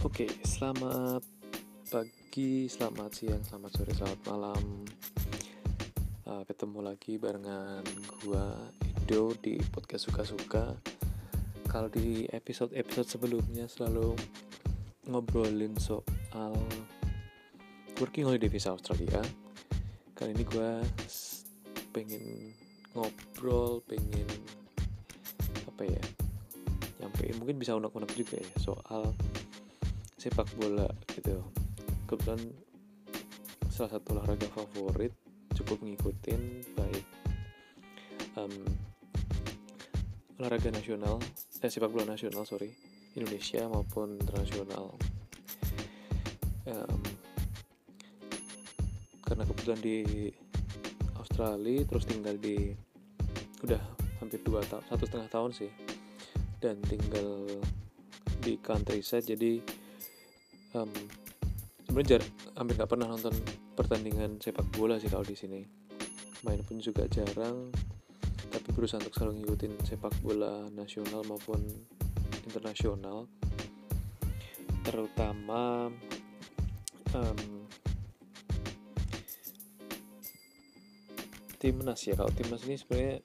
[0.00, 1.20] Oke, selamat
[1.92, 4.64] pagi, selamat siang, selamat sore, selamat malam.
[6.24, 7.84] Uh, ketemu lagi barengan
[8.24, 8.48] gua
[8.80, 10.72] Edo di podcast suka-suka.
[11.68, 14.16] Kalau di episode-episode sebelumnya selalu
[15.04, 16.56] ngobrolin soal
[18.00, 19.20] working holiday visa Australia.
[20.16, 20.80] Kali ini gua
[21.92, 22.56] pengen
[22.96, 24.24] ngobrol, pengen
[25.68, 26.04] apa ya?
[27.04, 29.12] Nyampein mungkin bisa unek-unek juga ya soal
[30.20, 30.84] sepak bola
[31.16, 31.40] gitu.
[32.04, 32.52] Kebetulan
[33.72, 35.16] salah satu olahraga favorit
[35.56, 36.40] cukup ngikutin
[36.76, 37.06] baik
[38.36, 38.52] um,
[40.36, 41.16] olahraga nasional
[41.64, 42.68] eh sepak bola nasional sorry
[43.16, 44.92] Indonesia maupun internasional.
[46.68, 47.00] Um,
[49.24, 50.28] karena kebetulan di
[51.16, 52.76] Australia terus tinggal di
[53.64, 53.80] udah
[54.20, 55.72] hampir dua tahun satu setengah tahun sih
[56.60, 57.48] dan tinggal
[58.44, 59.79] di countryside jadi
[60.74, 60.90] um,
[61.86, 62.22] sebenarnya
[62.54, 63.34] hampir nggak pernah nonton
[63.74, 65.60] pertandingan sepak bola sih kalau di sini.
[66.46, 67.68] Main pun juga jarang
[68.50, 71.60] tapi berusaha untuk selalu ngikutin sepak bola nasional maupun
[72.46, 73.30] internasional.
[74.82, 75.92] Terutama
[77.14, 77.40] um,
[81.60, 82.16] timnas ya.
[82.16, 83.18] Kalau timnas ini sebenarnya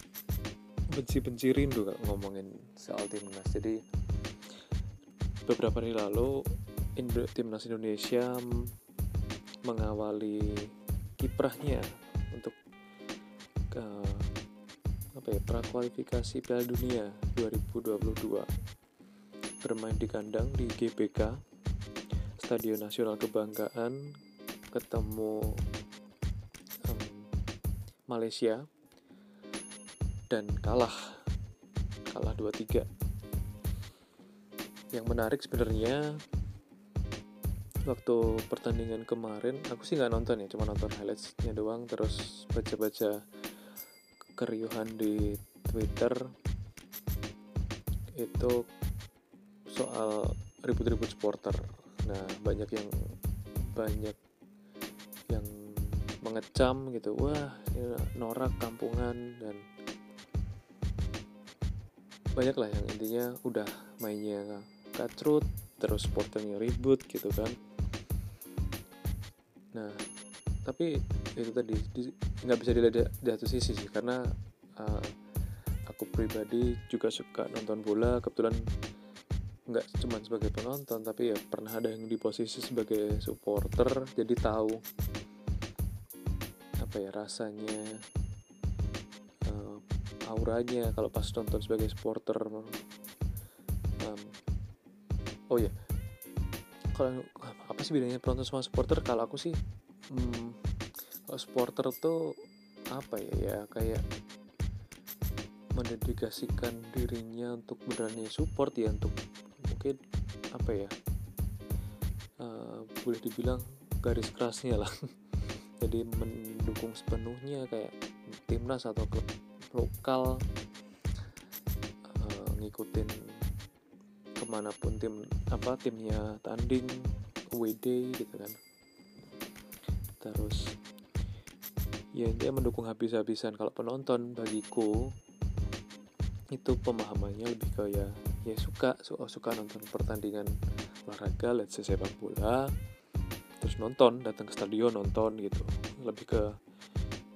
[0.94, 3.48] benci-benci rindu kalau ngomongin soal timnas.
[3.50, 3.82] Jadi
[5.48, 6.44] beberapa hari lalu
[6.96, 8.40] Indo timnas Indonesia
[9.68, 10.56] mengawali
[11.20, 11.84] kiprahnya
[12.32, 12.56] untuk
[13.68, 13.84] ke
[15.20, 18.00] apa ya prakualifikasi Piala Dunia 2022
[19.60, 21.36] bermain di kandang di GBK
[22.40, 24.16] Stadion Nasional Kebanggaan
[24.72, 25.52] ketemu
[26.88, 27.00] um,
[28.08, 28.64] Malaysia
[30.32, 30.96] dan kalah
[32.16, 32.88] kalah 2-3
[34.96, 36.16] yang menarik sebenarnya
[37.86, 43.22] waktu pertandingan kemarin aku sih nggak nonton ya cuma nonton highlightsnya doang terus baca-baca
[44.36, 45.38] keriuhan di
[45.70, 46.14] Twitter.
[48.18, 48.66] Itu
[49.70, 50.28] soal
[50.66, 51.56] ribut-ribut supporter.
[52.10, 52.90] Nah banyak yang
[53.78, 54.18] banyak
[55.30, 55.46] yang
[56.26, 57.14] mengecam gitu.
[57.16, 57.54] Wah
[58.18, 59.56] norak kampungan dan
[62.36, 63.68] banyak lah yang intinya udah
[64.04, 64.44] mainnya
[64.92, 65.48] kacrut
[65.80, 67.48] terus supporternya ribut gitu kan
[69.76, 69.92] nah
[70.66, 70.98] tapi
[71.38, 71.76] itu tadi
[72.48, 74.24] nggak bisa dilihat di satu sisi sih karena
[74.82, 75.04] uh,
[75.86, 78.18] aku pribadi juga suka nonton bola.
[78.18, 78.56] Kebetulan
[79.66, 84.70] nggak cuma sebagai penonton tapi ya pernah ada yang di posisi sebagai supporter jadi tahu
[86.86, 87.82] apa ya rasanya
[89.50, 89.78] uh,
[90.30, 92.38] auranya kalau pas nonton sebagai supporter.
[94.02, 94.22] Um,
[95.54, 95.70] oh ya
[96.98, 97.22] kalau
[97.76, 99.04] apa sih bedanya penonton sama supporter?
[99.04, 99.52] Kalau aku sih
[100.08, 100.56] hmm,
[101.28, 102.32] kalau supporter tuh
[102.88, 104.00] apa ya ya kayak
[105.76, 109.12] mendedikasikan dirinya untuk berani support ya untuk
[109.68, 110.00] mungkin
[110.56, 110.90] apa ya
[112.40, 113.60] uh, boleh dibilang
[114.00, 114.92] garis kerasnya lah.
[115.84, 117.92] Jadi mendukung sepenuhnya kayak
[118.48, 119.28] timnas atau klub
[119.76, 120.40] lokal
[122.24, 123.10] uh, ngikutin
[124.32, 126.88] ke mana pun tim apa timnya tanding
[127.58, 128.52] WD gitu kan.
[130.22, 130.76] Terus
[132.16, 133.60] ya dia mendukung habis-habisan.
[133.60, 135.12] Kalau penonton bagiku
[136.54, 138.08] itu pemahamannya lebih ke ya
[138.46, 140.46] ya suka suka, suka nonton pertandingan
[141.10, 142.70] olahraga let's say sepak bola
[143.58, 145.66] terus nonton datang ke stadion nonton gitu.
[146.06, 146.42] Lebih ke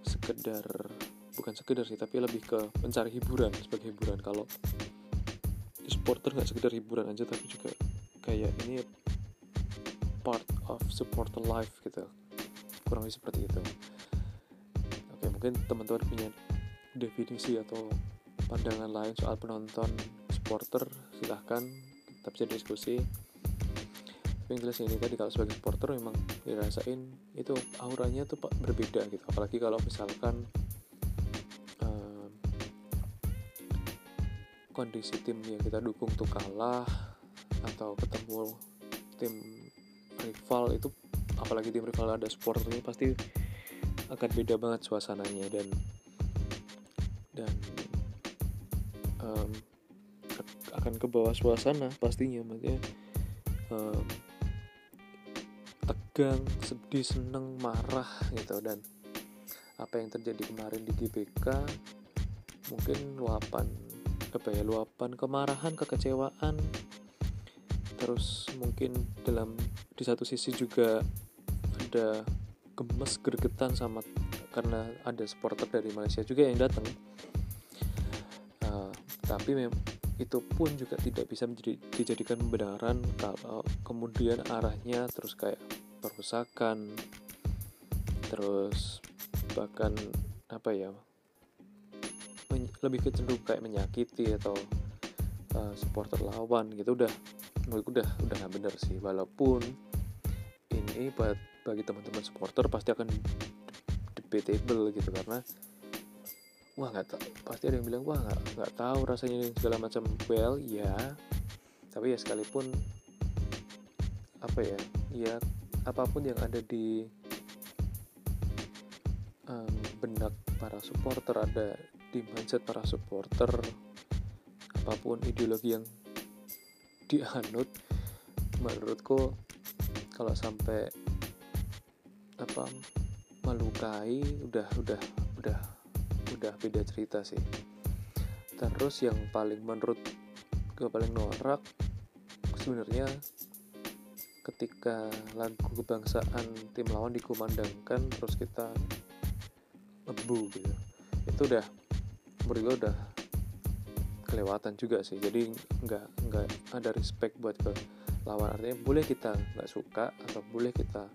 [0.06, 0.62] sekedar
[1.34, 4.22] bukan sekedar sih tapi lebih ke mencari hiburan sebagai hiburan.
[4.22, 4.46] Kalau
[5.90, 7.74] supporter nggak sekedar hiburan aja tapi juga
[8.22, 8.78] kayak ini
[10.22, 12.06] part of supporter life gitu.
[12.88, 13.62] Kurang lebih seperti itu.
[15.16, 16.28] Oke mungkin teman-teman punya
[16.96, 17.88] definisi atau
[18.50, 19.90] pandangan lain soal penonton
[20.32, 20.88] supporter
[21.20, 21.64] silahkan.
[22.20, 22.96] Kita bisa diskusi.
[23.00, 27.00] Tapi yang jelas ini tadi kalau sebagai supporter memang dirasain
[27.38, 27.54] itu
[27.86, 29.24] auranya tuh berbeda gitu.
[29.30, 30.50] Apalagi kalau misalkan
[34.80, 36.88] kondisi tim yang kita dukung tuh kalah
[37.68, 38.56] atau ketemu
[39.20, 39.59] tim
[40.24, 40.90] rival itu
[41.40, 43.16] apalagi tim rival ada supporternya pasti
[44.10, 45.68] akan beda banget suasananya dan
[47.34, 47.54] dan
[49.24, 49.52] um,
[50.76, 52.42] akan ke bawah suasana pastinya.
[52.44, 52.78] Maksudnya
[53.70, 54.04] um,
[55.86, 58.58] tegang sedih seneng marah gitu.
[58.60, 58.82] Dan
[59.80, 61.48] apa yang terjadi kemarin di GBK
[62.70, 63.66] mungkin luapan
[64.30, 66.54] apa ya luapan kemarahan kekecewaan
[68.10, 68.90] terus mungkin
[69.22, 69.54] dalam
[69.94, 70.98] di satu sisi juga
[71.78, 72.26] ada
[72.74, 74.02] gemes gregetan sama
[74.50, 76.90] karena ada supporter dari Malaysia juga yang datang.
[78.66, 78.90] Uh,
[79.30, 79.62] tapi
[80.18, 85.62] itu pun juga tidak bisa menjadi, dijadikan pembenaran kalau kemudian arahnya terus kayak
[86.02, 86.90] perusakan
[88.26, 89.06] terus
[89.54, 89.94] bahkan
[90.50, 90.90] apa ya
[92.82, 94.58] lebih kecenderung kayak menyakiti atau
[95.54, 97.14] uh, supporter lawan gitu udah
[97.70, 98.98] udah udah nggak bener sih.
[98.98, 99.62] Walaupun
[100.74, 103.08] ini buat bagi teman-teman supporter pasti akan
[104.18, 105.40] debatable gitu karena
[106.80, 110.04] wah nggak tahu pasti ada yang bilang wah nggak nggak tahu rasanya segala macam.
[110.26, 110.96] Well ya
[111.90, 112.70] tapi ya sekalipun
[114.40, 114.80] apa ya
[115.12, 115.36] ya
[115.84, 117.04] apa pun yang ada di
[119.50, 120.32] um, benak
[120.62, 121.68] para supporter ada
[122.14, 123.52] di mindset para supporter
[124.80, 125.84] apa pun ideologi yang
[127.10, 127.66] dianut
[128.62, 129.34] menurutku
[130.14, 130.86] kalau sampai
[132.38, 132.70] apa
[133.42, 135.02] melukai udah udah
[135.42, 135.58] udah
[136.38, 137.42] udah beda cerita sih.
[138.54, 139.98] Terus yang paling menurut
[140.78, 141.66] gue paling norak
[142.62, 143.10] sebenarnya
[144.46, 146.46] ketika lagu kebangsaan
[146.78, 148.70] tim lawan dikumandangkan terus kita
[150.06, 150.74] ngebu gitu.
[151.26, 151.66] Itu udah
[152.46, 152.96] menurut gue udah
[154.30, 155.18] kelewatan juga sih.
[155.18, 155.50] Jadi
[155.84, 156.48] nggak nggak
[156.78, 157.74] ada respect buat ke
[158.30, 158.54] lawan.
[158.54, 161.10] Artinya boleh kita nggak suka atau boleh kita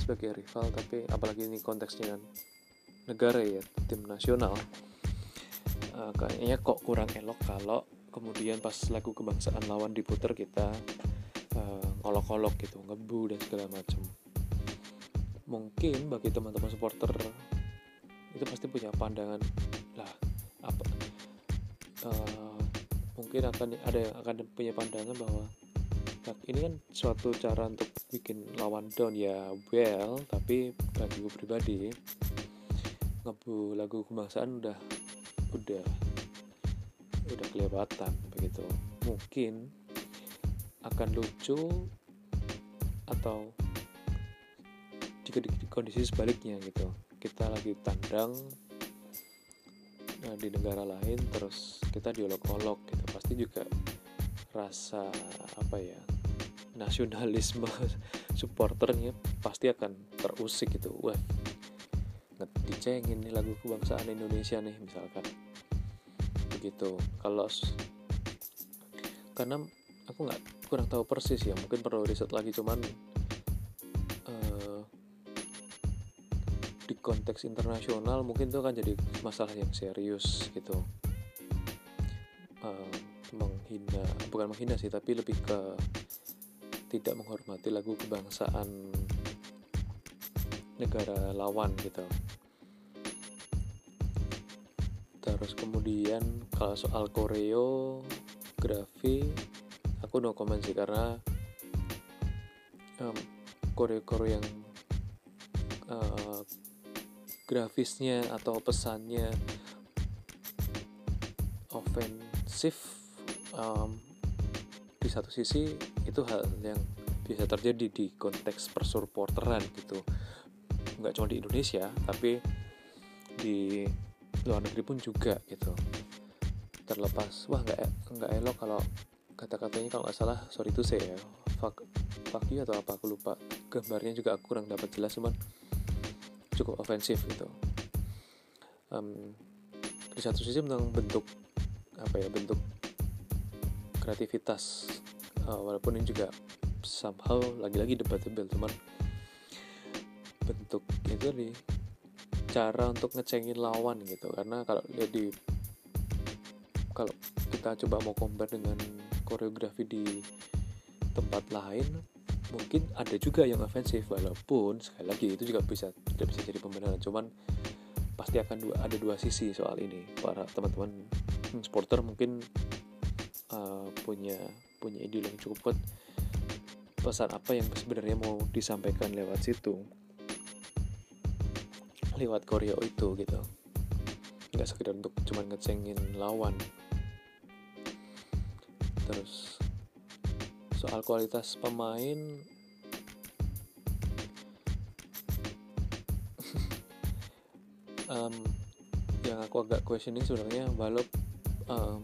[0.00, 2.16] sebagai rival tapi apalagi ini konteksnya
[3.04, 4.56] negara ya tim nasional.
[5.94, 10.70] Uh, kayaknya kok kurang elok kalau kemudian pas lagu kebangsaan lawan diputer kita
[11.54, 14.00] uh, ngolok-ngolok gitu ngebu dan segala macam
[15.50, 17.10] mungkin bagi teman-teman supporter
[18.34, 19.38] itu pasti punya pandangan
[19.94, 20.10] lah
[20.64, 21.03] apa
[22.04, 22.58] uh,
[23.16, 25.44] mungkin akan ada yang akan punya pandangan bahwa
[26.28, 29.16] nah, ini kan suatu cara untuk bikin lawan down.
[29.16, 31.78] Ya well tapi bagi gue pribadi
[33.24, 34.76] ngebu lagu kebangsaan udah
[35.56, 35.84] udah
[37.32, 38.64] udah kelewatan begitu.
[39.08, 39.68] Mungkin
[40.84, 41.88] akan lucu
[43.08, 43.48] atau
[45.24, 46.92] jika di kondisi sebaliknya gitu.
[47.16, 48.36] Kita lagi tandang
[50.24, 53.04] nah, di negara lain terus kita diolok-olok gitu.
[53.12, 53.62] Pasti juga
[54.54, 55.10] rasa
[55.60, 55.98] apa ya
[56.74, 57.68] nasionalisme
[58.40, 60.90] supporternya pasti akan terusik gitu.
[60.98, 61.16] Wah
[62.66, 65.24] dicengin nih lagu kebangsaan Indonesia nih misalkan.
[66.58, 66.96] Begitu.
[67.22, 67.48] Kalau
[69.34, 69.58] karena
[70.08, 72.78] aku nggak kurang tahu persis ya mungkin perlu riset lagi cuman
[76.84, 78.92] di konteks internasional mungkin itu akan jadi
[79.24, 80.84] masalah yang serius gitu.
[82.64, 82.96] Uh,
[83.34, 85.76] menghina bukan menghina sih tapi lebih ke
[86.92, 88.92] tidak menghormati lagu kebangsaan
[90.78, 92.06] negara lawan gitu.
[95.24, 96.22] Terus kemudian
[96.54, 99.24] kalau soal koreografi
[100.04, 101.16] aku no comment sih karena
[103.02, 103.16] um,
[103.74, 104.46] koreo-koreo yang
[105.90, 106.38] uh,
[107.44, 109.28] grafisnya atau pesannya
[111.74, 112.76] ofensif
[113.52, 114.00] um,
[114.96, 115.76] di satu sisi
[116.08, 116.80] itu hal yang
[117.24, 120.00] bisa terjadi di konteks persurporteran gitu.
[121.00, 122.40] Nggak cuma di Indonesia tapi
[123.36, 123.84] di
[124.48, 125.72] luar negeri pun juga gitu.
[126.84, 127.78] Terlepas wah nggak
[128.16, 128.80] nggak elok kalau
[129.34, 131.18] kata-katanya kalau nggak salah sorry itu saya ya
[131.60, 131.84] fuck,
[132.28, 133.36] fuck you atau apa aku lupa.
[133.68, 135.32] Gambarnya juga aku kurang dapat jelas cuman
[136.54, 137.46] cukup ofensif gitu.
[138.94, 139.34] Um,
[140.14, 141.26] di satu sisi tentang bentuk
[141.98, 142.58] apa ya bentuk
[143.98, 144.86] kreativitas
[145.46, 146.30] uh, walaupun ini juga
[146.84, 148.70] somehow lagi-lagi debatable teman
[150.44, 151.52] bentuk itu nih
[152.54, 154.30] cara untuk ngecengin lawan gitu.
[154.30, 155.32] Karena kalau lihat di
[156.94, 157.10] kalau
[157.50, 158.78] kita coba mau compare dengan
[159.26, 160.22] koreografi di
[161.10, 161.86] tempat lain
[162.54, 167.00] mungkin ada juga yang ofensif walaupun sekali lagi itu juga bisa tidak bisa jadi pembenaran.
[167.02, 167.26] Cuman
[168.14, 170.06] pasti akan dua, ada dua sisi soal ini.
[170.22, 170.90] Para teman-teman
[171.62, 172.42] supporter mungkin
[173.50, 174.38] uh, punya
[174.78, 175.78] punya ide yang cukup kuat.
[177.04, 179.76] Pesan apa yang sebenarnya mau disampaikan lewat situ?
[182.16, 183.40] Lewat koreo itu gitu.
[184.54, 186.54] Nggak sekedar untuk cuman ngecengin lawan.
[189.04, 189.60] Terus
[190.80, 192.53] soal kualitas pemain
[198.14, 198.34] um,
[199.26, 201.02] yang aku agak questioning sebenarnya walau
[201.66, 202.00] um,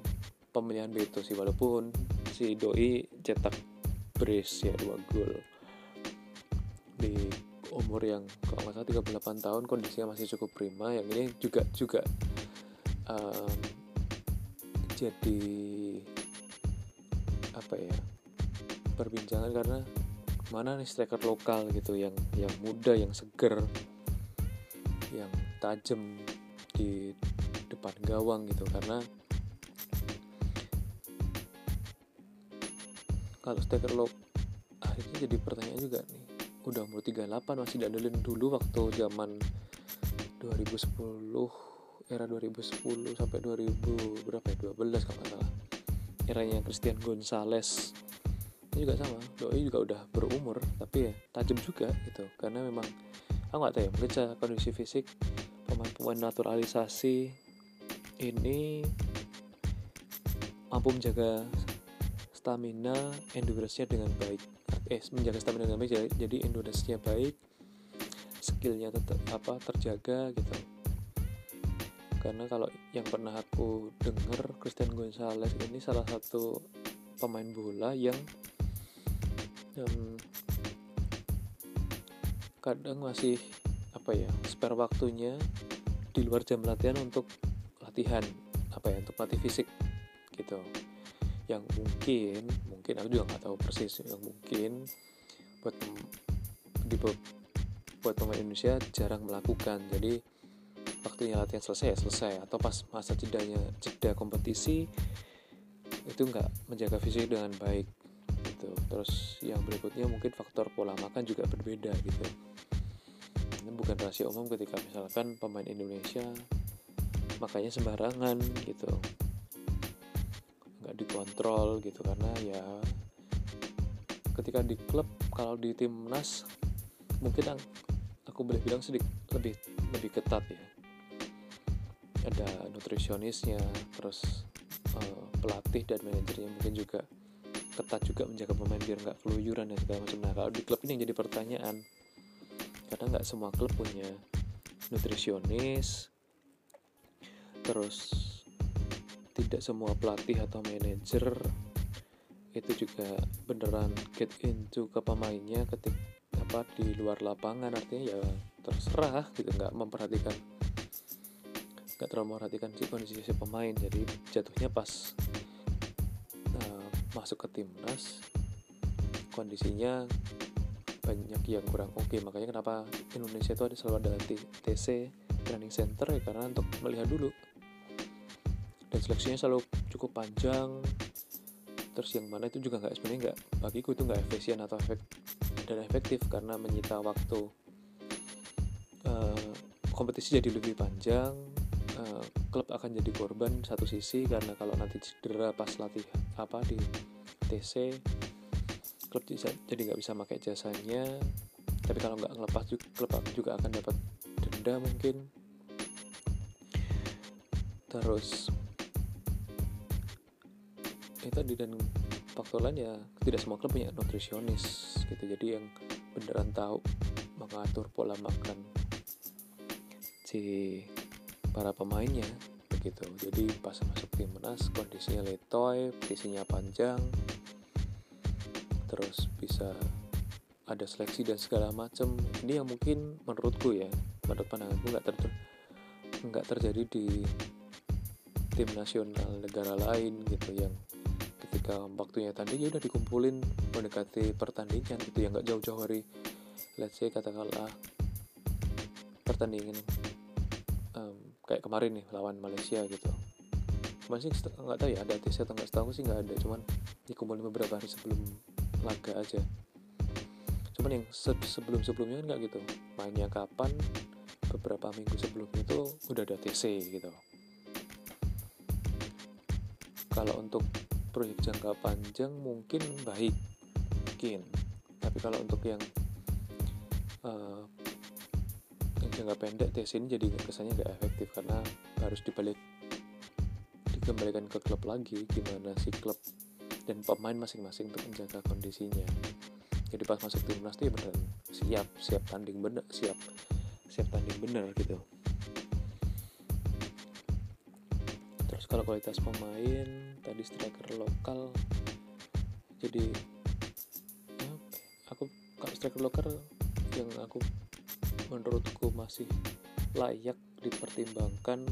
[0.50, 1.38] pemilihan Beto sih.
[1.38, 1.94] Walaupun
[2.34, 3.54] si Doi cetak
[4.18, 5.32] brace ya dua gol.
[7.00, 7.14] Di
[7.70, 10.92] umur yang kalau nggak salah 38 tahun kondisinya masih cukup prima.
[10.92, 12.00] Yang ini juga juga
[13.08, 13.54] um,
[14.98, 15.40] jadi
[17.56, 17.96] apa ya
[19.00, 19.78] perbincangan karena
[20.52, 23.64] mana nih striker lokal gitu yang yang muda yang seger
[25.14, 26.16] yang tajam
[26.72, 27.12] di
[27.68, 28.98] depan gawang gitu karena
[33.44, 34.06] kalau striker lo
[34.80, 36.22] akhirnya jadi pertanyaan juga nih.
[36.68, 37.24] Udah umur 38
[37.56, 39.40] masih diandelin dulu waktu zaman
[40.40, 40.92] 2010
[42.12, 45.50] era 2010 sampai 2000 berapa ya 12 kalau nggak salah.
[46.28, 47.96] Eranya Christian Gonzalez.
[48.76, 52.28] Ini juga sama doi juga udah berumur tapi ya tajam juga gitu.
[52.36, 52.84] Karena memang
[53.50, 55.04] aku nggak tahu ya mungkin kondisi fisik
[55.70, 57.30] pemain-pemain naturalisasi
[58.20, 58.82] ini
[60.66, 61.46] mampu menjaga
[62.34, 62.94] stamina
[63.38, 64.42] endurance-nya dengan baik.
[64.90, 67.38] Eh menjaga stamina dengan baik jadi endurance-nya baik
[68.40, 70.56] skillnya tetap apa terjaga gitu.
[72.20, 76.60] Karena kalau yang pernah aku dengar Christian Gonzalez ini salah satu
[77.16, 78.16] pemain bola yang
[79.80, 80.20] um,
[82.60, 83.40] kadang masih
[83.94, 85.34] apa ya spare waktunya
[86.10, 87.26] di luar jam latihan untuk
[87.82, 88.22] latihan
[88.74, 89.66] apa ya untuk latih fisik
[90.34, 90.58] gitu.
[91.50, 94.86] Yang mungkin mungkin aku juga nggak tahu persis yang mungkin
[95.62, 95.74] buat
[96.86, 96.96] di
[98.00, 99.82] buat pemain Indonesia jarang melakukan.
[99.90, 100.22] Jadi
[101.02, 102.32] waktunya latihan selesai ya selesai.
[102.46, 104.86] Atau pas masa jedanya jeda kompetisi
[106.06, 107.86] itu nggak menjaga fisik dengan baik
[108.46, 108.70] gitu.
[108.86, 112.49] Terus yang berikutnya mungkin faktor pola makan juga berbeda gitu
[113.60, 116.24] ini bukan rahasia umum ketika misalkan pemain Indonesia
[117.40, 118.88] makanya sembarangan gitu.
[120.80, 122.62] Nggak dikontrol gitu karena ya
[124.40, 126.48] ketika di klub kalau di timnas
[127.20, 127.56] mungkin
[128.24, 129.52] aku boleh bilang sedikit lebih
[129.92, 130.62] lebih ketat ya.
[132.20, 133.60] Ada nutrisionisnya
[133.96, 134.44] terus
[134.96, 137.00] uh, pelatih dan manajernya mungkin juga
[137.76, 140.18] ketat juga menjaga pemain biar nggak keluyuran dan segala macam.
[140.20, 141.76] Nah kalau di klub ini yang jadi pertanyaan
[142.90, 144.06] karena nggak semua klub punya
[144.90, 146.10] nutrisionis.
[147.62, 148.10] Terus
[149.38, 151.32] tidak semua pelatih atau manajer
[152.50, 153.14] itu juga
[153.46, 155.94] beneran get into ke pemainnya ketik
[156.34, 157.70] apa di luar lapangan.
[157.70, 158.22] Artinya ya
[158.66, 160.34] terserah gitu nggak memperhatikan
[161.96, 163.72] nggak terlalu memperhatikan si kondisi si pemain.
[163.72, 164.02] Jadi
[164.34, 165.14] jatuhnya pas
[167.10, 168.22] masuk ke timnas
[169.34, 170.06] kondisinya
[171.10, 172.06] banyak yang kurang oke.
[172.06, 172.22] Okay.
[172.22, 172.86] makanya kenapa
[173.18, 174.12] Indonesia itu ada selalu ada
[174.62, 174.86] TC
[175.42, 177.34] training center ya karena untuk melihat dulu.
[178.90, 180.78] Dan seleksinya selalu cukup panjang.
[181.90, 184.98] Terus yang mana itu juga nggak sebenarnya nggak bagiku itu nggak efisien atau efek
[185.66, 187.50] dan efektif karena menyita waktu.
[189.00, 189.50] Uh,
[189.96, 191.32] kompetisi jadi lebih panjang
[191.98, 196.04] uh, klub akan jadi korban satu sisi karena kalau nanti cedera pas latih
[196.36, 196.76] apa di
[197.48, 197.96] TC
[199.10, 201.04] klub bisa, jadi nggak bisa pakai jasanya.
[201.82, 203.96] Tapi kalau nggak ngelepas juga klub juga akan dapat
[204.46, 205.16] denda mungkin.
[207.90, 208.46] Terus
[211.20, 211.74] itu tadi dan
[212.30, 212.94] faktor lain ya
[213.26, 215.26] tidak semua klub punya nutrisionis gitu.
[215.26, 215.66] Jadi yang
[216.14, 216.78] beneran tahu
[217.42, 218.62] mengatur pola makan
[220.22, 220.40] si
[221.50, 222.26] para pemainnya
[222.70, 223.02] begitu.
[223.18, 227.02] Jadi pas masuk timnas kondisinya letoy posisinya panjang
[228.90, 229.70] terus bisa
[230.66, 233.86] ada seleksi dan segala macam ini yang mungkin menurutku ya
[234.26, 235.14] menurut pandanganku nggak ter
[236.20, 237.06] nggak terjadi di
[238.50, 240.74] tim nasional negara lain gitu yang
[241.40, 243.40] ketika waktunya tanding ya udah dikumpulin
[243.72, 245.28] mendekati pertandingan gitu ya.
[245.32, 246.04] Nggak jauh-jauh hari
[246.78, 247.72] let's say katakanlah
[249.26, 249.74] pertandingan
[250.94, 251.16] um,
[251.48, 253.10] kayak kemarin nih lawan Malaysia gitu.
[254.12, 256.34] Masih nggak tahu ya ada tes atau nggak tahu sih nggak ada.
[256.36, 256.60] Cuman
[257.08, 258.18] dikumpulin beberapa hari sebelum
[258.84, 259.40] laga aja.
[260.76, 262.58] Cuman yang se sebelum sebelumnya kan nggak gitu.
[262.96, 263.70] Mainnya kapan?
[264.50, 267.10] Beberapa minggu sebelumnya itu udah ada TC gitu.
[270.10, 270.66] Kalau untuk
[271.14, 273.34] proyek jangka panjang mungkin baik
[274.20, 274.44] mungkin
[275.00, 275.80] tapi kalau untuk yang
[277.24, 277.64] uh,
[279.00, 281.56] yang jangka pendek TC ini jadi kesannya nggak efektif karena
[282.04, 282.60] harus dibalik
[283.96, 285.24] dikembalikan ke klub lagi.
[285.24, 286.20] Gimana si klub
[286.90, 289.06] dan pemain masing-masing untuk menjaga kondisinya.
[289.94, 291.14] Jadi pas masuk timnas tuh ya bener
[291.54, 293.14] siap siap tanding bener siap
[293.86, 294.98] siap tanding bener gitu.
[298.50, 301.54] Terus kalau kualitas pemain tadi striker lokal
[302.82, 303.06] jadi
[305.60, 306.26] kalau striker lokal
[306.98, 307.38] yang aku
[308.34, 309.30] menurutku masih
[309.94, 311.62] layak dipertimbangkan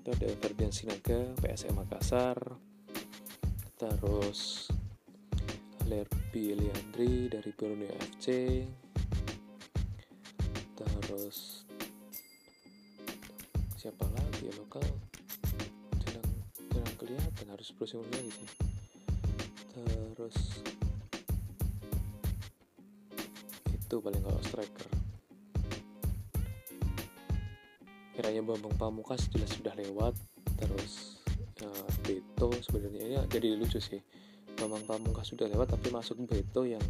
[0.00, 2.67] itu ada Ferdian Sinaga PSM Makassar
[3.78, 4.66] terus
[5.86, 8.66] Lerby Eliandri dari Borneo FC
[10.74, 11.66] terus
[13.78, 14.84] siapa lagi ya lokal?
[16.02, 16.30] Jarang
[16.70, 18.50] jarang kelihatan harus browsing lagi sih.
[19.74, 20.38] Terus
[23.70, 24.90] itu paling kalau striker.
[28.14, 30.14] Kiranya Bambang Pamukas jelas sudah lewat
[30.58, 31.17] terus
[32.52, 33.04] Sebenarnya.
[33.06, 34.00] Ya jadi lucu sih.
[34.58, 36.82] Bambang Pamungkas sudah lewat tapi masuk Beto yang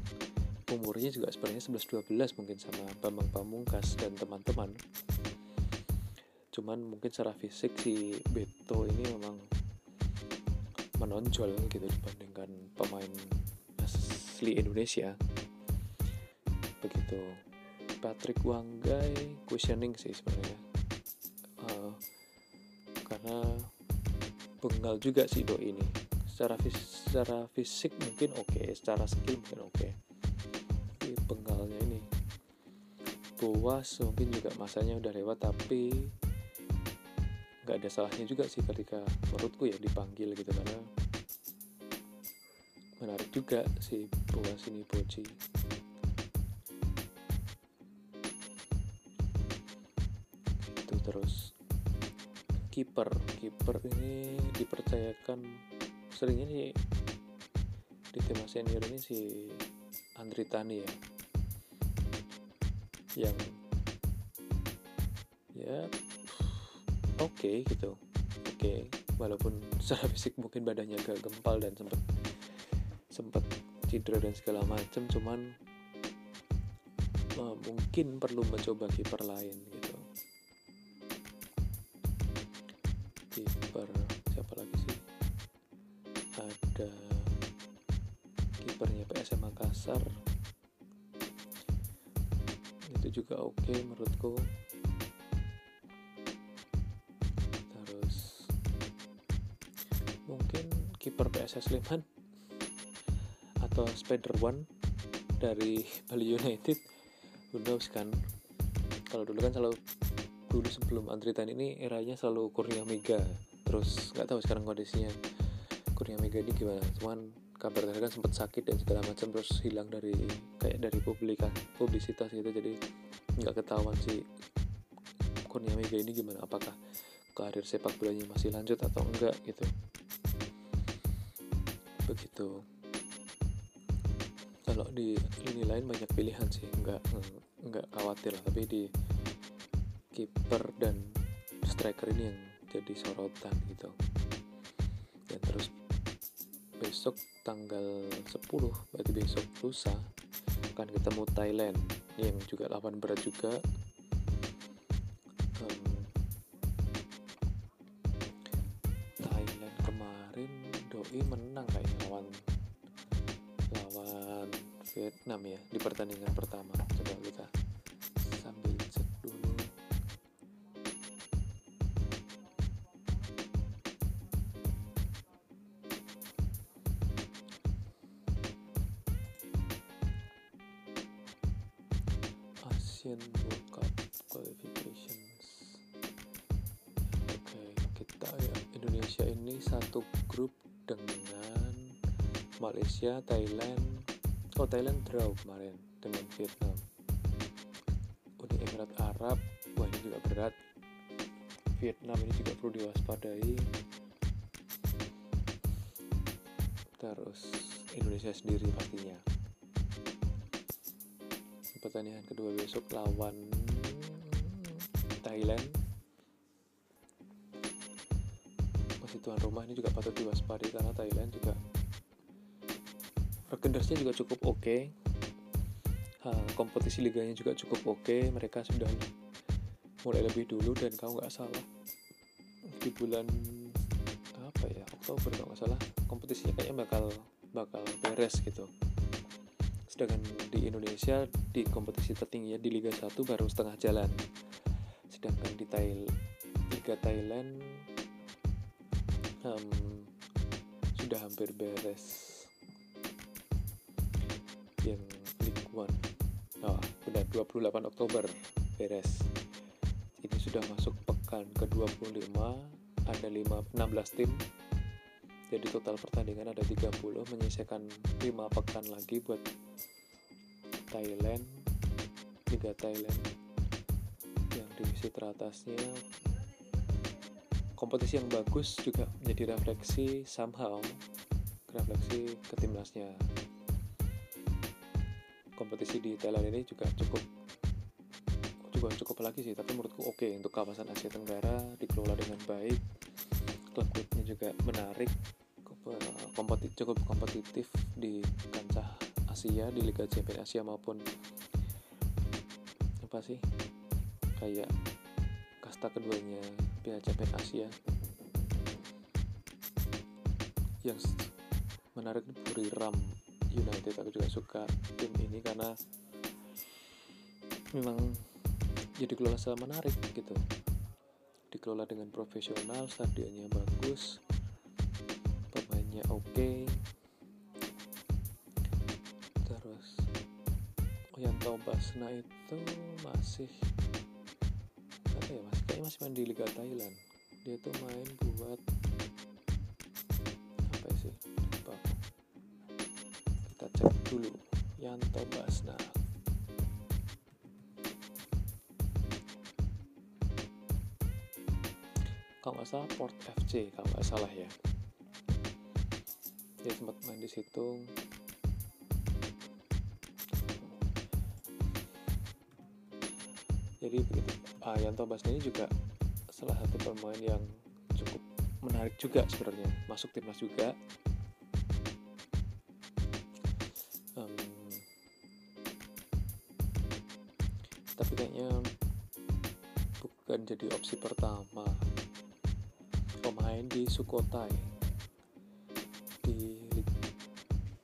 [0.73, 4.73] umurnya juga sebenarnya 11-12 mungkin sama Bambang Pamungkas dan teman-teman.
[6.49, 9.37] Cuman mungkin secara fisik si Beto ini memang
[10.99, 13.13] menonjol gitu dibandingkan pemain
[13.85, 15.15] asli Indonesia.
[16.83, 17.21] Begitu.
[17.99, 20.59] Patrick Wanggai questioning sih sebenarnya.
[21.59, 21.91] Uh,
[23.07, 23.37] karena
[24.59, 25.83] bengal juga si Do ini.
[26.27, 29.75] Secara fisik secara fisik mungkin oke okay, secara skill mungkin oke.
[29.79, 29.91] Okay.
[30.99, 32.01] tapi penggalnya ini
[33.39, 36.11] Boas mungkin juga masanya udah lewat tapi
[37.63, 38.99] nggak ada salahnya juga sih ketika
[39.31, 40.79] menurutku ya dipanggil gitu karena
[42.99, 45.23] menarik juga si Boas ini Boci
[50.83, 51.48] itu terus
[52.79, 53.11] kiper
[53.43, 55.43] kiper ini dipercayakan
[56.15, 56.71] seringnya sih
[58.15, 59.51] di tema senior ini si
[60.23, 60.91] Andri Tani ya
[63.19, 63.35] yang
[65.59, 65.91] ya
[67.19, 68.87] oke okay, gitu oke okay.
[69.19, 71.99] walaupun secara fisik mungkin badannya agak gempal dan sempat
[73.11, 73.43] sempat
[73.91, 75.51] cedera dan segala macam cuman
[77.43, 79.78] uh, mungkin perlu mencoba kiper lain
[86.79, 86.95] ada
[88.63, 89.99] kipernya PSM Makassar.
[92.95, 94.39] Itu juga oke okay menurutku.
[97.83, 98.47] Terus
[100.31, 100.71] mungkin
[101.03, 102.07] kiper PSS Sleman
[103.59, 104.63] atau Spider One
[105.43, 106.79] dari Bali United.
[107.51, 108.07] Who knows kan?
[109.11, 109.75] Kalau dulu kan selalu
[110.47, 113.19] dulu sebelum Andritan ini eranya selalu Kurnia Mega.
[113.67, 115.11] Terus nggak tahu sekarang kondisinya
[115.99, 116.79] Kurnia Mega ini gimana?
[117.03, 120.15] Cuman kabar terakhir kan sempat sakit dan segala macam terus hilang dari
[120.63, 122.47] kayak dari publika publisitas gitu.
[122.47, 122.79] Jadi
[123.43, 124.23] nggak ketahuan si
[125.51, 126.39] Kurnia Mega ini gimana.
[126.47, 126.71] Apakah
[127.35, 129.67] karir sepak bolanya masih lanjut atau enggak gitu.
[132.07, 132.49] Begitu.
[134.71, 135.19] Kalau di
[135.51, 136.71] lini lain banyak pilihan sih.
[136.79, 137.03] Nggak
[137.75, 138.43] nggak khawatir lah.
[138.47, 138.83] Tapi di
[140.15, 140.95] kiper dan
[141.67, 142.39] striker ini yang
[142.71, 143.91] jadi sorotan gitu.
[145.27, 145.75] Dan terus
[146.79, 148.39] besok tanggal 10
[148.95, 149.95] berarti besok lusa
[150.75, 151.79] akan ketemu Thailand.
[152.19, 153.51] Yang juga lawan berat juga.
[155.63, 155.83] Um,
[159.19, 160.51] Thailand kemarin
[160.87, 162.27] Doi menang kayak lawan
[163.75, 164.49] lawan
[164.95, 166.75] Vietnam ya di pertandingan pertama.
[166.79, 167.58] Coba kita
[192.99, 193.83] Malaysia Thailand.
[194.59, 195.71] Oh Thailand draw kemarin
[196.03, 196.75] dengan Vietnam.
[198.43, 199.39] Uni Emirat Arab
[199.79, 200.55] wah ini juga berat.
[201.79, 203.55] Vietnam ini juga perlu diwaspadai.
[206.99, 207.41] Terus
[207.95, 209.15] Indonesia sendiri pastinya.
[211.79, 213.47] Pertandingan kedua besok lawan
[215.23, 215.63] Thailand.
[218.99, 221.55] Masih tuan rumah ini juga patut diwaspadai karena Thailand juga
[223.49, 224.81] rekendersnya juga cukup oke okay.
[226.53, 228.29] kompetisi liganya juga cukup oke okay.
[228.29, 228.89] mereka sudah
[230.05, 231.65] mulai lebih dulu dan kalau nggak salah
[232.79, 233.27] di bulan
[234.39, 237.05] apa ya Oktober kalau nggak salah kompetisinya kayaknya bakal
[237.51, 238.69] bakal beres gitu
[239.89, 240.21] sedangkan
[240.53, 244.11] di Indonesia di kompetisi tertinggi di Liga 1 baru setengah jalan
[245.09, 246.17] sedangkan di Thailand
[246.71, 247.51] Liga Thailand
[249.43, 249.67] um,
[251.01, 252.28] sudah hampir beres
[254.85, 255.01] yang
[255.43, 255.95] League One
[256.63, 258.25] oh, udah 28 Oktober
[258.79, 259.23] beres.
[260.23, 262.37] Ini sudah masuk pekan ke-25
[263.09, 264.31] ada 5, 16 tim.
[265.49, 267.89] Jadi total pertandingan ada 30 menyisakan
[268.21, 269.41] 5 pekan lagi buat
[270.93, 271.43] Thailand
[272.53, 273.23] Liga Thailand.
[274.53, 275.81] Yang divisi teratasnya
[277.79, 280.83] kompetisi yang bagus juga menjadi refleksi somehow
[281.71, 283.15] refleksi ke timnasnya
[285.59, 287.19] kompetisi di Thailand ini juga cukup
[288.71, 290.39] juga cukup lagi sih tapi menurutku oke okay.
[290.39, 292.79] untuk kawasan Asia Tenggara dikelola dengan baik
[293.75, 295.11] klub-klubnya juga menarik
[296.39, 297.67] kompetitif cukup kompetitif
[297.99, 298.23] di
[298.55, 298.87] kancah
[299.35, 301.03] Asia di Liga Champions Asia maupun
[303.03, 303.43] apa sih
[304.39, 304.71] kayak
[305.59, 306.39] kasta keduanya
[306.87, 307.67] Piala Champions Asia
[310.87, 310.99] yang
[311.99, 312.95] menarik Buriram
[313.59, 314.63] United aku juga suka
[314.95, 315.75] tim ini karena
[317.75, 317.99] memang
[318.99, 320.35] jadi kelola secara menarik gitu
[321.49, 324.21] dikelola dengan profesional stadionnya bagus
[325.53, 326.65] pemainnya oke okay.
[329.45, 329.87] terus
[331.17, 332.59] Oyanto Basna itu
[333.03, 333.51] masih
[335.19, 336.97] apa ya mas kayaknya masih main di Liga Thailand
[337.49, 338.61] dia tuh main buat
[344.09, 344.33] dulu.
[344.79, 345.77] Yanto Basna
[352.49, 353.13] kalau nggak salah Port
[353.45, 354.49] FC kalau nggak salah ya.
[356.65, 357.85] Dia sempat main di situ.
[363.85, 364.33] Jadi begitu
[364.65, 365.69] ah, Yanto Basna ini juga
[366.33, 367.43] salah satu pemain yang
[367.93, 368.23] cukup
[368.65, 369.69] menarik juga sebenarnya.
[369.85, 370.73] Masuk timnas juga
[380.49, 381.69] bukan jadi opsi pertama.
[383.21, 384.49] Pemain di Sukhothai
[386.25, 386.57] di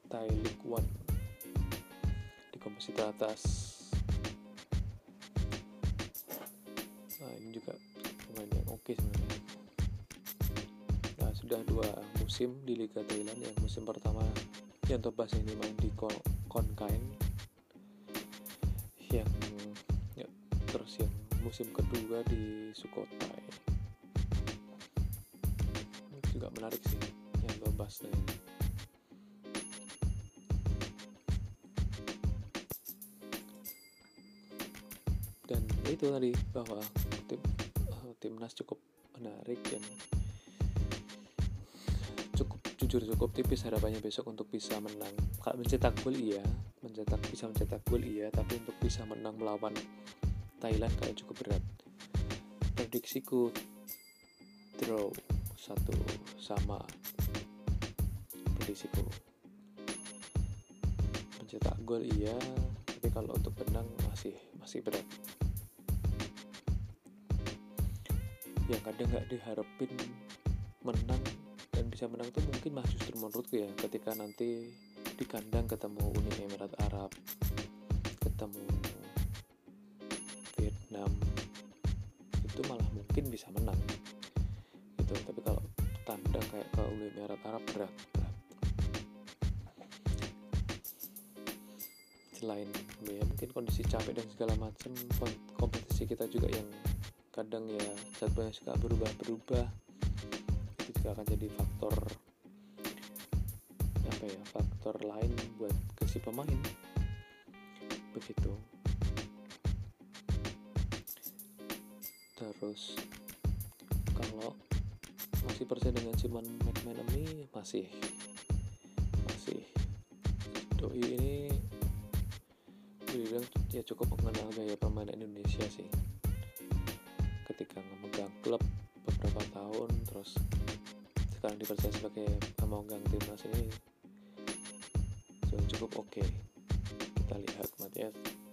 [0.09, 0.89] Thai League One.
[2.49, 3.41] Di kompetisi teratas.
[7.21, 7.77] Nah ini juga
[8.33, 9.41] pemain yang oke okay sebenarnya.
[11.21, 11.89] Nah sudah dua
[12.25, 13.45] musim di Liga Thailand.
[13.45, 14.25] Yang musim pertama
[14.89, 15.93] yang Tobas ini main di
[16.49, 17.05] Konkain.
[19.13, 19.29] Yang
[20.17, 20.25] ya,
[20.73, 23.45] terus yang musim kedua di Sukhothai
[26.35, 26.99] juga menarik sih
[27.45, 28.23] yang gue bahas ini
[35.45, 36.81] dan itu tadi bahwa
[37.29, 37.39] tim
[37.93, 38.81] uh, timnas cukup
[39.21, 39.85] menarik dan
[42.35, 45.15] cukup jujur cukup tipis harapannya besok untuk bisa menang.
[45.39, 46.43] Kalau mencetak gol iya
[46.83, 49.73] mencetak bisa mencetak gol iya tapi untuk bisa menang melawan
[50.65, 51.65] Thailand kayak cukup berat.
[52.73, 53.53] Prediksiku
[54.81, 55.13] draw
[55.61, 55.93] satu
[56.41, 56.81] sama
[58.57, 59.05] prediksiku.
[61.37, 62.33] Mencetak gol iya
[62.89, 65.05] tapi kalau untuk menang masih masih berat.
[68.65, 69.93] Yang kadang nggak diharapin
[70.81, 71.21] menang
[71.77, 74.73] dan bisa menang tuh mungkin mah justru menurutku ya ketika nanti
[75.13, 77.13] di kandang ketemu Uni Emirat Arab
[78.25, 78.94] ketemu
[80.95, 81.11] Vietnam
[82.47, 83.75] itu malah mungkin bisa menang.
[85.03, 85.59] Gitu tapi kalau
[86.07, 88.35] tanda kayak ke Uni Emirat Arab berat, berat.
[92.35, 92.69] selain
[93.09, 94.93] ya mungkin kondisi capek dan segala macam
[95.59, 96.69] kompetisi kita juga yang
[97.35, 97.89] kadang ya
[98.21, 99.67] jadwalnya suka berubah-berubah
[100.79, 101.97] itu juga akan jadi faktor
[104.07, 106.61] apa ya faktor lain buat ke si pemain.
[108.15, 108.74] Begitu
[112.59, 112.99] terus
[114.17, 114.57] kalau
[115.45, 117.87] masih percaya dengan Simon McManamy masih.
[119.29, 119.61] Masih.
[120.81, 121.37] Doi ini
[123.07, 125.89] dibilang ya cukup mengenal gaya pemain Indonesia sih.
[127.49, 128.61] Ketika memegang klub
[129.05, 130.35] beberapa tahun terus
[131.39, 133.69] sekarang dipercaya sebagai pemegang timnas ini
[135.75, 136.23] cukup oke.
[136.23, 136.29] Okay.
[137.25, 138.44] kita lihat Matias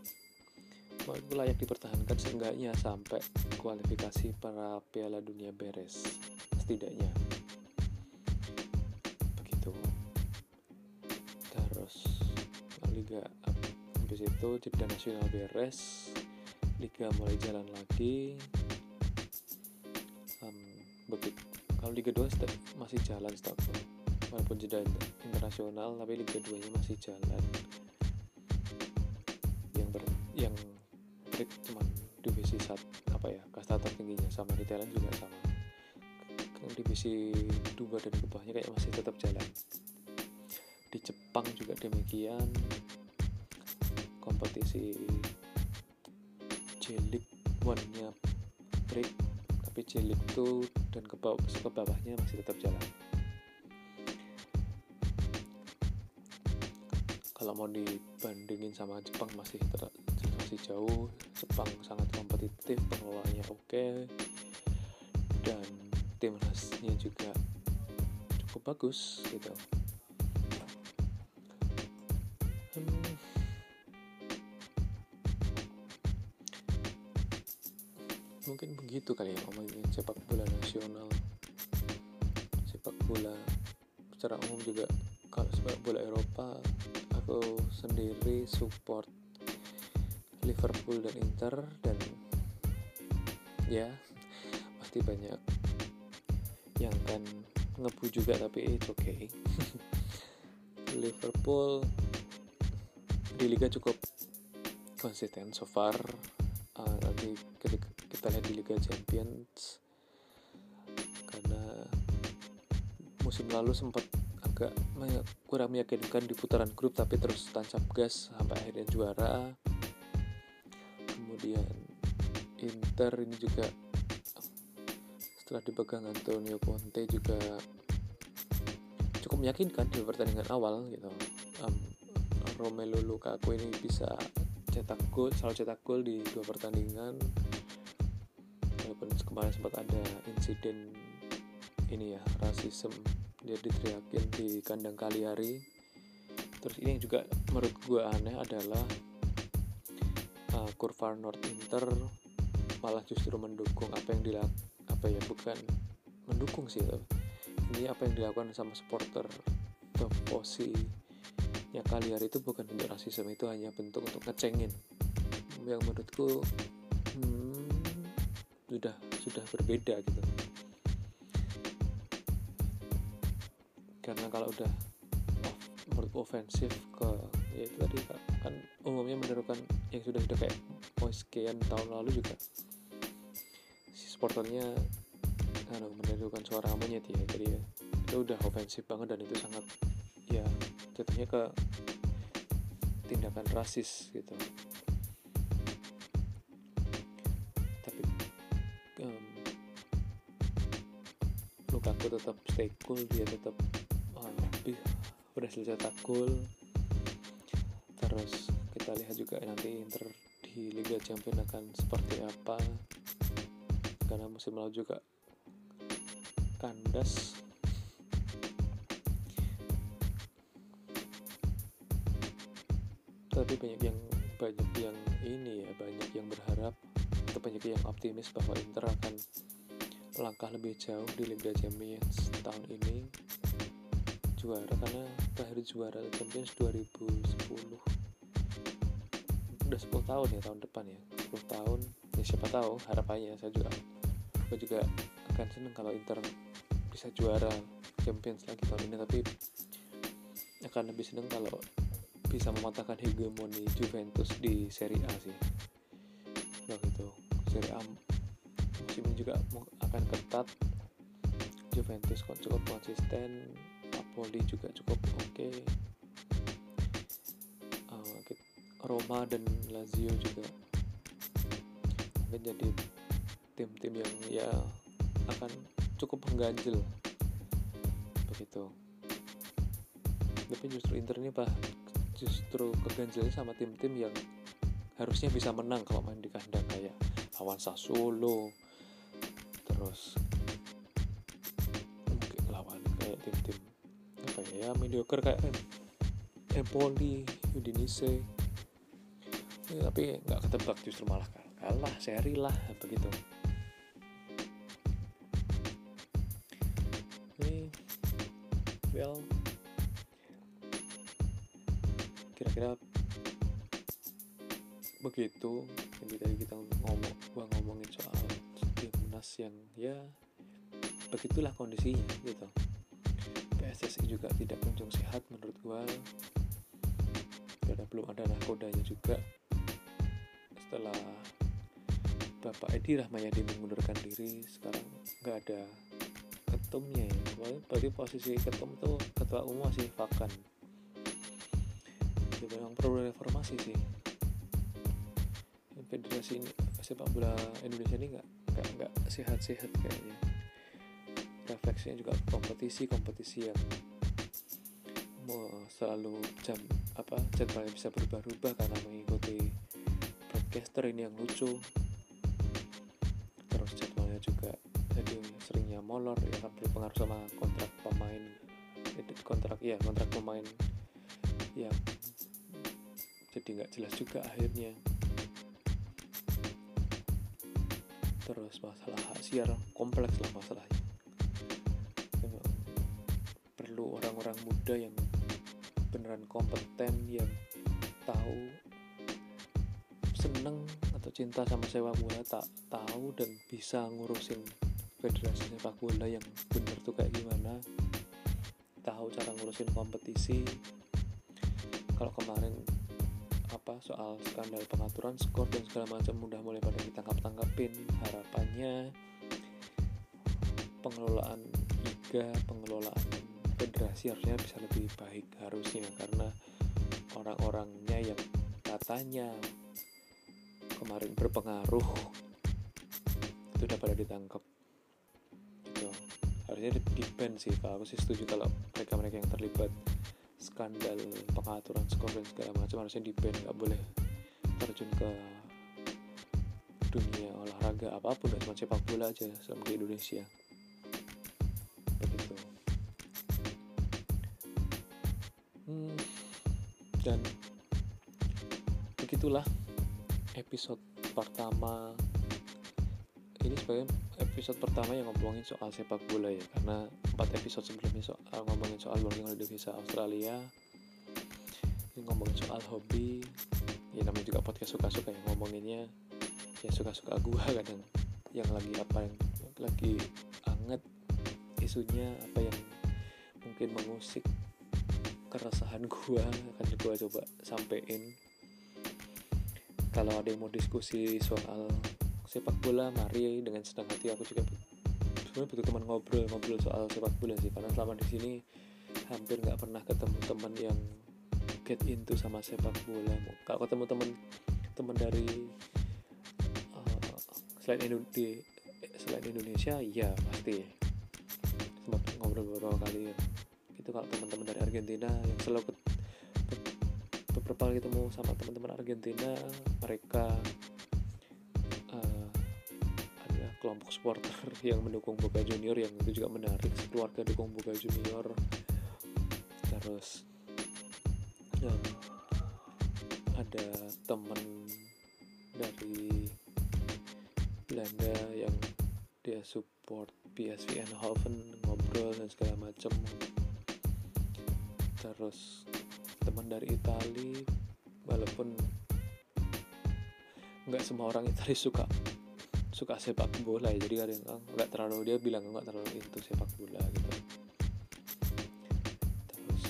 [1.15, 3.19] itu layak dipertahankan seenggaknya sampai
[3.60, 6.19] kualifikasi para Piala Dunia beres?
[6.62, 7.12] Setidaknya.
[9.39, 9.71] Begitu.
[11.52, 11.95] Terus
[12.91, 13.24] Liga
[14.12, 16.12] habis itu jeda nasional beres
[16.82, 18.36] Liga mulai jalan lagi.
[20.41, 20.58] Um,
[21.08, 21.41] begitu.
[21.78, 22.26] Kalau Liga 2
[22.78, 23.74] masih jalan setahu
[24.34, 24.82] walaupun jeda
[25.26, 27.43] internasional tapi Liga 2 nya masih jalan.
[30.34, 30.56] Yang
[31.41, 31.89] break cuman
[32.21, 32.77] divisi sat
[33.10, 35.34] apa ya kasta tertingginya sama di Thailand juga sama.
[36.77, 37.34] Divisi
[37.73, 39.47] dua dan ke bawahnya kayak masih tetap jalan.
[40.93, 42.45] Di Jepang juga demikian.
[44.21, 44.93] Kompetisi
[46.77, 47.25] J-League
[47.65, 48.13] one-nya
[48.93, 49.10] break
[49.65, 52.86] tapi J-League 2 dan ke, bawah, ke bawahnya masih tetap jalan.
[57.34, 59.58] Kalau mau dibandingin sama Jepang masih
[60.52, 61.08] masih jauh
[61.40, 63.88] Jepang sangat kompetitif pengelolaannya oke.
[65.48, 65.64] Dan
[66.20, 67.32] timnasnya juga
[68.52, 69.48] cukup bagus gitu.
[72.76, 73.16] Hmm,
[78.52, 81.08] mungkin begitu kali ya ngomongin sepak bola nasional.
[82.68, 83.40] Sepak bola
[84.20, 84.84] secara umum juga
[85.32, 86.60] kalau sepak bola Eropa
[87.16, 87.40] aku
[87.72, 89.21] sendiri support
[90.62, 91.97] Liverpool dan Inter dan
[93.65, 93.89] ya
[94.78, 95.41] pasti banyak
[96.78, 97.17] yang kan
[97.82, 99.26] ngebu juga tapi it's okay.
[101.02, 101.82] Liverpool
[103.41, 103.97] di liga cukup
[105.02, 105.97] konsisten so far.
[106.78, 107.34] Uh, nanti
[108.13, 109.82] kita lihat di Liga Champions.
[111.26, 111.89] Karena
[113.26, 114.06] musim lalu sempat
[114.45, 114.78] agak
[115.50, 119.58] kurang meyakinkan di putaran grup tapi terus tancap gas sampai akhirnya juara
[121.41, 121.73] kemudian
[122.62, 123.65] Inter ini juga
[125.41, 127.34] setelah dipegang Antonio Conte juga
[129.25, 131.10] cukup meyakinkan di pertandingan awal gitu.
[131.65, 131.73] Um,
[132.62, 134.06] Romelu Lukaku ini bisa
[134.69, 137.17] cetak gol selalu cetak gol di dua pertandingan.
[138.86, 140.93] Walaupun kemarin sempat ada insiden
[141.89, 142.93] ini ya rasisme
[143.41, 145.58] dia diteriakin di kandang Kaliari
[146.62, 148.86] terus ini yang juga menurut gue aneh adalah
[150.58, 151.86] uh, Kurva North Inter
[152.82, 155.58] malah justru mendukung apa yang dilakukan apa ya bukan
[156.28, 157.02] mendukung sih loh
[157.74, 159.24] ini apa yang dilakukan sama supporter
[159.96, 160.74] Toposi
[161.72, 164.72] ya kalian itu bukan bentuk rasisme itu hanya bentuk untuk ngecengin.
[165.64, 166.44] Yang menurutku
[167.16, 167.70] hmm,
[168.68, 170.22] sudah sudah berbeda gitu.
[174.04, 174.72] Karena kalau udah
[175.48, 175.56] oh,
[175.96, 177.10] menurut ofensif ke
[177.56, 178.00] ya itu tadi
[178.41, 179.58] kan umumnya menurutkan
[179.93, 180.56] yang sudah sudah kayak
[181.06, 182.34] oh sekian tahun lalu juga.
[183.93, 184.65] Supporternya
[185.77, 187.21] anu menirukan suara monyet ya.
[187.38, 187.62] Jadi ya
[188.12, 189.65] itu udah ofensif banget dan itu sangat
[190.34, 190.43] ya
[190.97, 191.41] jatuhnya ke
[193.08, 194.34] tindakan rasis gitu.
[197.86, 198.01] Tapi
[199.06, 199.25] um,
[201.71, 203.54] Lukaku tetap stay cool dia tetap
[204.17, 204.34] uh,
[205.38, 206.41] berhasil cetak gol
[208.12, 210.04] terus kita lihat juga nanti Inter
[210.52, 212.60] di Liga Champions akan seperti apa.
[214.04, 215.00] Karena musim lalu juga
[216.60, 217.39] kandas.
[223.32, 223.97] Tapi banyak yang
[224.36, 226.76] banyak yang ini ya banyak yang berharap
[227.32, 229.13] atau banyak yang optimis bahwa Inter akan
[230.19, 233.08] melangkah lebih jauh di Liga Champions tahun ini.
[234.41, 235.06] Juara karena
[235.38, 237.81] terakhir juara Champions 2010
[239.72, 241.00] udah 10 tahun ya tahun depan ya.
[241.32, 241.80] 10 tahun
[242.20, 243.72] ya siapa tahu harapannya saya juga
[244.52, 244.84] gue juga
[245.32, 246.20] akan seneng kalau Inter
[246.92, 247.48] bisa juara
[248.04, 248.96] Champions lagi tahun ini.
[249.00, 249.20] Tapi
[250.68, 251.56] akan lebih seneng kalau
[252.28, 255.36] bisa mematahkan hegemoni Juventus di Serie A sih.
[256.68, 257.08] Begitu
[257.48, 257.80] Serie A
[258.84, 259.40] musim juga
[259.88, 260.48] akan ketat.
[261.72, 263.56] Juventus kok cukup konsisten.
[263.96, 265.32] Napoli juga cukup oke.
[265.32, 265.90] okay.
[268.86, 270.46] Roma dan Lazio juga.
[272.26, 272.70] Mungkin jadi
[273.54, 274.50] tim-tim yang ya
[275.30, 275.52] akan
[276.02, 276.82] cukup mengganjil.
[278.34, 278.65] Begitu.
[280.52, 281.48] Tapi justru Inter ini pak
[282.17, 284.13] justru keganjilnya sama tim-tim yang
[285.02, 286.94] harusnya bisa menang kalau main di kandang kayak
[287.38, 288.50] lawan Sassuolo.
[289.65, 290.17] Terus
[292.10, 293.58] mungkin lawan kayak tim-tim
[294.22, 295.41] apa ya, ya mediocre kayak
[296.52, 297.24] Empoli,
[297.56, 298.40] Udinese
[299.72, 301.28] ya, tapi nggak ketebak justru malah
[301.62, 301.94] kalah.
[302.02, 303.08] Seri lah begitu.
[307.42, 307.70] Ini
[308.92, 309.22] well
[312.36, 312.74] kira-kira
[315.02, 315.66] begitu
[316.02, 318.18] jadi tadi kita ngomong gua ngomongin soal
[318.78, 319.98] timnas yang ya
[321.14, 322.48] begitulah kondisinya gitu.
[323.62, 325.82] PSSI juga tidak kunjung sehat menurut gua.
[327.62, 329.16] Karena belum ada nakodanya juga
[330.72, 330.96] setelah
[332.40, 334.88] Bapak Edi Rahmayadi mengundurkan diri sekarang
[335.20, 335.68] nggak ada
[336.48, 337.60] ketumnya ya.
[337.68, 340.32] Berarti posisi ketum tuh ketua umum masih vakan.
[342.40, 343.76] Jadi memang perlu reformasi sih.
[345.92, 346.48] Federasi ini
[346.80, 347.36] sepak bola
[347.68, 350.16] Indonesia ini nggak nggak nggak sehat-sehat kayaknya.
[351.52, 353.60] Refleksinya juga kompetisi kompetisi yang
[355.28, 356.56] mau selalu jam
[356.96, 359.51] apa jadwalnya bisa berubah-ubah karena mengikuti
[360.52, 361.48] broadcaster ini yang lucu.
[363.48, 364.52] Terus jadwalnya juga
[364.92, 365.16] jadi
[365.48, 368.20] seringnya molor ya kan berpengaruh sama kontrak pemain.
[369.24, 370.44] Kontrak ya kontrak pemain.
[371.56, 371.72] Yang
[373.32, 374.76] jadi nggak jelas juga akhirnya.
[378.28, 380.80] Terus masalah hak siar kompleks lah masalahnya.
[383.56, 384.96] Perlu orang-orang muda yang
[385.96, 387.32] beneran kompeten yang
[388.04, 388.52] tahu
[390.41, 390.65] seneng
[390.97, 394.41] atau cinta sama sepak bola tak tahu dan bisa ngurusin
[394.97, 397.62] federasi sepak bola yang bener tuh kayak gimana.
[398.82, 400.41] Tahu cara ngurusin kompetisi.
[401.93, 402.58] Kalau kemarin
[403.54, 407.69] apa soal skandal pengaturan skor dan segala macam udah mulai pada ditangkap tangkapin
[408.01, 408.89] harapannya
[410.82, 411.45] pengelolaan
[411.86, 413.06] liga pengelolaan
[413.62, 416.34] federasi harusnya bisa lebih baik harusnya karena
[417.13, 418.21] orang-orangnya yang
[418.65, 419.30] katanya
[420.82, 421.88] kemarin berpengaruh.
[423.54, 424.41] Itu udah pada ditangkap.
[425.70, 425.89] Gitu.
[426.50, 427.04] Harusnya di
[427.38, 429.72] sih kalau aku sih setuju kalau mereka-mereka yang terlibat
[430.41, 430.98] skandal
[431.38, 433.78] pengaturan skor dan segala macam harusnya di nggak boleh
[434.58, 435.10] terjun ke
[436.91, 440.22] dunia olahraga apa pun dan cuma sepak bola aja selama di Indonesia.
[442.02, 442.36] Begitu.
[445.70, 445.98] Hmm,
[447.06, 447.20] dan
[449.00, 449.46] begitulah
[450.52, 450.84] episode
[451.16, 451.96] pertama.
[453.40, 453.88] Ini sebagai
[454.20, 459.00] episode pertama yang ngomongin soal sepak bola ya karena empat episode sebelumnya soal ngomongin soal
[459.00, 460.36] working holiday visa Australia.
[461.96, 463.24] Ini ngomongin soal hobi.
[463.96, 465.88] Ya namanya juga podcast suka-suka yang ngomonginnya
[466.60, 467.80] ya suka-suka gua kadang.
[468.36, 469.16] Yang lagi apa yang
[469.56, 469.96] lagi
[470.52, 470.84] anget
[471.64, 472.58] isunya apa yang
[473.48, 474.28] mungkin mengusik
[475.32, 476.28] keresahan gua
[476.60, 478.12] akan gua coba sampein
[479.91, 481.67] kalau ada yang mau diskusi soal
[482.23, 483.43] sepak bola mari.
[483.43, 484.47] Dengan senang hati aku juga
[485.27, 487.51] sebenarnya butuh teman ngobrol ngobrol soal sepak bola sih.
[487.51, 488.32] Karena selama di sini
[489.12, 490.77] hampir nggak pernah ketemu teman yang
[491.67, 493.15] get into sama sepak bola.
[493.43, 494.10] Kalau ketemu teman
[494.71, 495.27] teman dari
[496.71, 497.19] uh,
[497.60, 498.39] selain Indonesia
[498.95, 500.63] selain Indonesia ya pasti.
[501.84, 503.12] Sempat ngobrol beberapa kali.
[503.12, 503.15] Ya
[503.82, 505.73] itu kalau teman-teman dari Argentina yang selalu
[507.58, 509.32] kali ketemu sama teman-teman Argentina
[509.82, 510.30] mereka
[513.62, 514.34] kelompok supporter
[514.74, 518.26] yang mendukung Boca Junior yang itu juga menarik keluarga dukung Boca Junior.
[519.70, 520.26] Terus
[521.62, 521.84] um,
[523.38, 523.68] ada
[524.10, 524.42] teman
[525.54, 526.26] dari
[527.70, 528.56] Belanda yang
[529.22, 532.92] dia support PSV Eindhoven ngobrol dan segala macam
[535.02, 535.66] terus
[536.41, 537.38] teman dari Itali
[538.10, 538.49] walaupun
[540.65, 541.86] nggak semua orang Itali suka
[542.73, 543.77] suka sepak bola ya.
[543.77, 547.10] Jadi ah, nggak terlalu dia bilang nggak terlalu itu sepak bola gitu.
[549.30, 549.63] Terus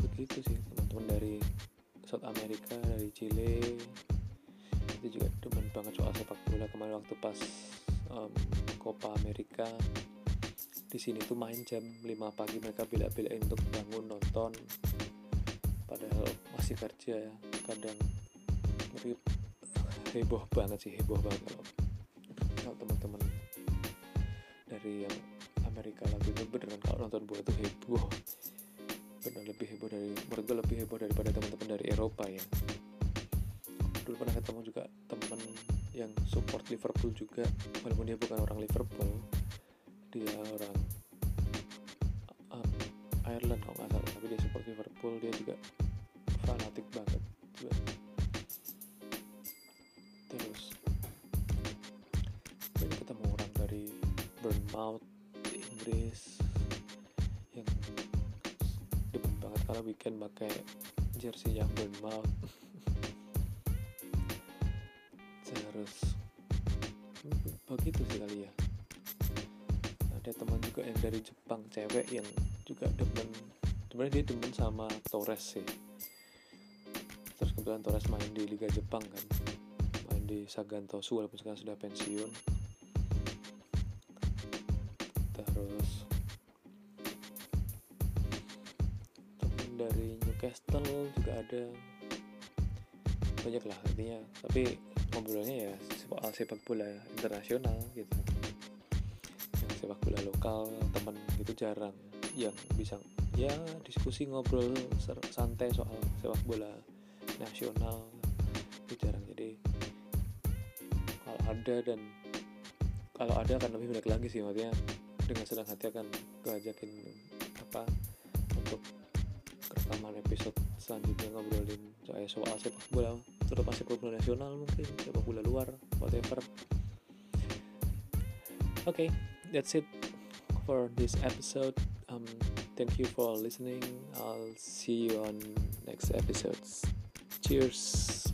[0.00, 1.36] begitu sih teman-teman dari
[2.08, 3.76] South America dari Chile.
[5.04, 6.64] Itu juga demen banget soal sepak bola.
[6.72, 7.36] Kemarin waktu pas
[8.08, 8.32] um,
[8.80, 9.68] Copa America
[10.90, 12.02] di sini tuh main jam 5
[12.34, 14.50] pagi mereka bela-belain untuk bangun nonton.
[15.86, 16.26] Padahal
[16.58, 17.32] masih kerja ya
[17.70, 17.94] kadang
[18.90, 19.14] tapi
[20.10, 21.64] heboh banget sih heboh banget kalau
[22.58, 23.22] kalau teman-teman
[24.66, 25.16] dari yang
[25.62, 28.04] Amerika lagi itu beneran kalau nonton bola tuh heboh.
[29.22, 32.42] Bener lebih heboh dari menurut lebih heboh daripada teman-teman dari Eropa ya.
[34.02, 35.38] Dulu pernah ketemu juga teman
[35.94, 37.46] yang support Liverpool juga
[37.86, 39.39] walaupun dia bukan orang Liverpool
[40.10, 40.76] dia orang
[42.50, 42.70] um,
[43.24, 45.54] Ireland kalau nggak salah tapi dia support Liverpool dia juga
[46.46, 47.22] fanatik banget
[47.56, 47.74] juga.
[54.40, 55.04] Bournemouth
[55.52, 56.40] di Inggris
[57.52, 57.68] yang
[59.12, 60.48] demen banget karena weekend pakai
[61.20, 62.24] jersey yang Bournemouth.
[65.44, 65.94] Terus
[67.68, 68.59] begitu sih kali ya
[70.30, 72.28] ada teman juga yang dari Jepang cewek yang
[72.62, 73.26] juga demen
[73.90, 75.66] sebenarnya dia demen sama Torres sih.
[77.34, 79.24] Terus kebetulan Torres main di Liga Jepang kan
[80.06, 82.30] main di Sagan Tosu walaupun sekarang sudah pensiun.
[85.34, 85.90] Terus
[89.42, 91.62] temen dari Newcastle juga ada.
[93.42, 94.78] Banyak lah artinya tapi
[95.10, 95.74] ngobrolnya ya
[96.06, 96.86] soal sepak bola
[97.18, 98.39] internasional gitu
[99.90, 100.60] sepak bola lokal
[100.94, 101.90] teman itu jarang
[102.38, 102.94] yang bisa
[103.34, 103.50] ya
[103.82, 104.70] diskusi ngobrol
[105.34, 106.70] santai soal sepak bola
[107.42, 107.98] nasional
[108.86, 109.18] itu jarang.
[109.34, 109.58] Jadi
[111.26, 111.98] kalau ada dan
[113.18, 114.70] kalau ada akan lebih banyak lagi sih maksudnya
[115.26, 116.06] dengan senang hati akan
[116.46, 116.90] keajakin
[117.58, 117.82] apa
[118.62, 118.78] untuk
[119.74, 123.18] rekaman episode selanjutnya ngobrolin soal soal sepak bola
[123.50, 125.66] terutama sepak bola nasional mungkin sepak bola luar
[125.98, 126.38] whatever.
[128.86, 129.84] Okay that's it
[130.66, 131.74] for this episode.
[132.08, 132.24] Um
[132.76, 133.82] thank you for listening.
[134.16, 135.38] I'll see you on
[135.86, 136.84] next episodes.
[137.46, 138.32] Cheers